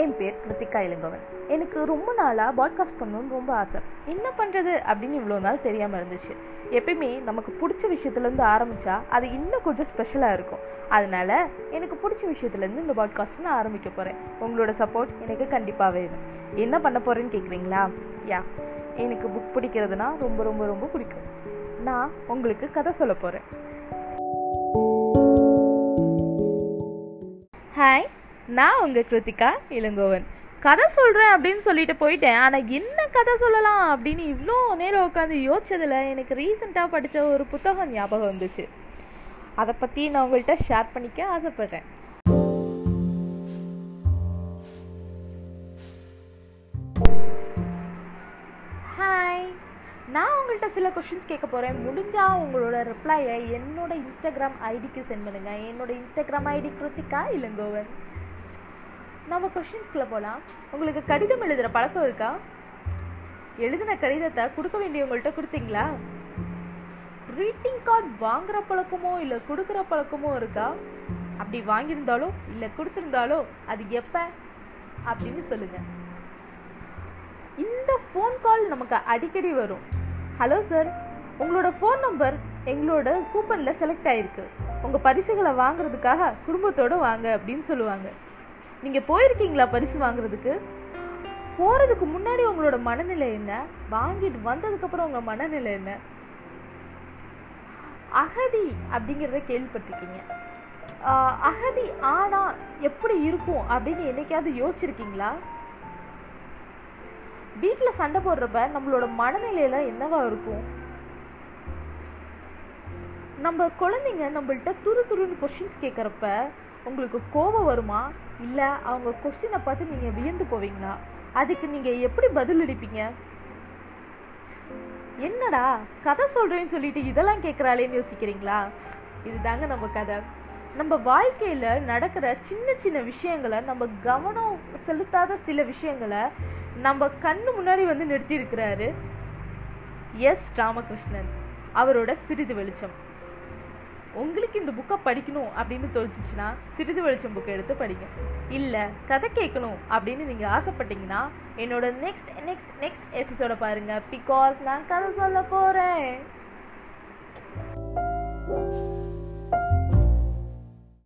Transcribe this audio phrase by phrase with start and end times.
[0.00, 1.22] என் பேர் கிருத்திகா இளங்கவன்.
[1.48, 3.80] எனக்கு ரொம்ப நாளாக பாட்காஸ்ட் பண்ணணும்னு ரொம்ப ஆசை.
[4.06, 6.32] என்ன பண்ணுறது அப்படின்னு இவ்வளோ நாள் தெரியாமல் இருந்துச்சு.
[6.70, 10.58] எப்பயுமே நமக்கு பிடிச்ச விஷயத்துலேருந்து ஆரம்பித்தா அது இன்னும் கொஞ்சம் ஸ்பெஷலாக இருக்கும்.
[10.88, 16.24] அதனால் எனக்கு பிடிச்ச விஷயத்துலேருந்து இந்த பாட்காஸ்ட் நான் ஆரம்பிக்க போகிறேன் உங்களோட சப்போர்ட் எனக்கு கண்டிப்பாக வேணும்.
[16.54, 17.82] என்ன பண்ண போகிறேன்னு கேட்குறீங்களா
[18.28, 18.40] யா
[18.96, 21.24] எனக்கு புக் பிடிக்கிறதுனா ரொம்ப ரொம்ப ரொம்ப பிடிக்கும்.
[21.84, 23.46] நான் உங்களுக்கு கதை சொல்ல போகிறேன்
[28.56, 30.26] நான் உங்கள் கிருத்திகா இளங்கோவன்.
[30.64, 32.38] கதை சொல்கிறேன் அப்படின்னு சொல்லிட்டு போயிட்டேன்.
[32.44, 38.30] ஆனால் என்ன கதை சொல்லலாம் அப்படின்னு இவ்வளோ நேரம் உட்காந்து யோசிச்சதில் எனக்கு ரீசெண்டாக படித்த ஒரு புத்தகம் ஞாபகம்
[38.32, 38.64] வந்துச்சு.
[39.62, 41.86] அதை பற்றி நான் உங்கள்கிட்ட ஷேர் பண்ணிக்க ஆசைப்பட்றேன்.
[48.98, 49.46] ஹாய்
[50.16, 55.90] நான் உங்கள்கிட்ட சில கொஷின்ஸ் கேட்க போகிறேன் முடிஞ்சால் உங்களோட ரிப்ளையை என்னோட இன்ஸ்டாகிராம் ஐடிக்கு சென்ட் பண்ணுங்கள் என்னோட
[56.00, 57.90] இன்ஸ்டாகிராம் ஐடி கிருத்திகா இளங்கோவன்.
[59.30, 60.40] நம்ம கொஷின்ஸ்குள்ளே போகலாம்
[60.74, 62.28] உங்களுக்கு கடிதம் எழுதுகிற பழக்கம் இருக்கா?
[63.66, 65.84] எழுதின கடிதத்தை கொடுக்க வேண்டியவங்கள்ட்ட கொடுத்தீங்களா?
[67.30, 70.66] க்ரீட்டிங் கார்டு வாங்குகிற பழக்கமோ இல்லை கொடுக்குற பழக்கமோ இருக்கா?
[71.40, 73.38] அப்படி வாங்கியிருந்தாலோ இல்லை கொடுத்துருந்தாலோ
[73.72, 74.22] அது எப்போ?
[75.10, 75.86] அப்படின்னு சொல்லுங்கள்
[77.64, 79.84] இந்த ஃபோன் கால் நமக்கு அடிக்கடி வரும்.
[80.40, 80.88] ஹலோ சார்
[81.42, 82.36] உங்களோட ஃபோன் நம்பர்
[82.72, 84.44] எங்களோட கூப்பனில் செலக்ட் ஆகிருக்கு
[84.86, 88.08] உங்கள் பரிசுகளை வாங்குறதுக்காக குடும்பத்தோடு வாங்க அப்படின்னு சொல்லுவாங்க.
[88.84, 90.52] நீங்கள் போயிருக்கீங்களா பரிசு வாங்குறதுக்கு?
[91.58, 93.52] போகிறதுக்கு முன்னாடி உங்களோட மனநிலை என்ன?
[93.94, 95.92] வாங்கிட்டு வந்ததுக்கப்புறம் உங்கள் மனநிலை என்ன?
[98.24, 100.18] அகதி அப்படிங்கிறத கேள்விப்பட்டிருக்கீங்க.
[101.48, 102.56] அகதி ஆனால்
[102.88, 105.30] எப்படி இருக்கும் அப்படின்னு என்னைக்காவது யோசிச்சிருக்கீங்களா?
[107.62, 110.62] வீட்டில் சண்டை போடுறப்ப நம்மளோட மனநிலையில என்னவா இருக்கும்?
[113.46, 116.26] நம்ம குழந்தைங்க நம்மள்ட்ட துரு துருன்னு கொஷின்ஸ் கேட்குறப்ப
[116.86, 118.10] உங்களுக்கு கோபம் வருமா?
[118.40, 120.92] இல்லை அவங்க கொஸ்டினை பார்த்து நீங்கள் வியந்து போவீங்களா?
[121.32, 123.10] அதுக்கு நீங்கள் எப்படி பதிலளிப்பீங்க
[125.18, 128.58] என்னடா கதை சொல்கிறேன்னு சொல்லிட்டு இதெல்லாம் கேட்குறாளேன்னு யோசிக்கிறீங்களா?
[129.24, 130.16] இதுதாங்க நம்ம கதை.
[130.76, 136.22] நம்ம வாழ்க்கையில் நடக்கிற சின்ன சின்ன விஷயங்களை நம்ம கவனம் செலுத்தாத சில விஷயங்களை
[136.80, 138.92] நம்ம கண்ணு முன்னாடி வந்து நிறுத்தியிருக்கிறாரு
[140.16, 140.52] எஸ்.
[140.56, 141.30] ராமகிருஷ்ணன்.
[141.74, 143.04] அவரோட சிறிது வெளிச்சம்.
[144.16, 146.46] உங்களுக்கு இந்த புக்கை படிக்கணும் அப்படின்னு தோணுச்சுன்னா
[146.76, 148.06] சிறிது வெளிச்சம் புக்கை எடுத்து படிங்க.
[148.50, 151.20] இல்லை கதை கேட்கணும் அப்படின்னு நீங்கள் ஆசைப்பட்டீங்கன்னா
[151.56, 156.10] என்னோட நெக்ஸ்ட் நெக்ஸ்ட் நெக்ஸ்ட் எபிசோட பாருங்கள் பிகாஸ் நான் கதை சொல்ல போகிறேன்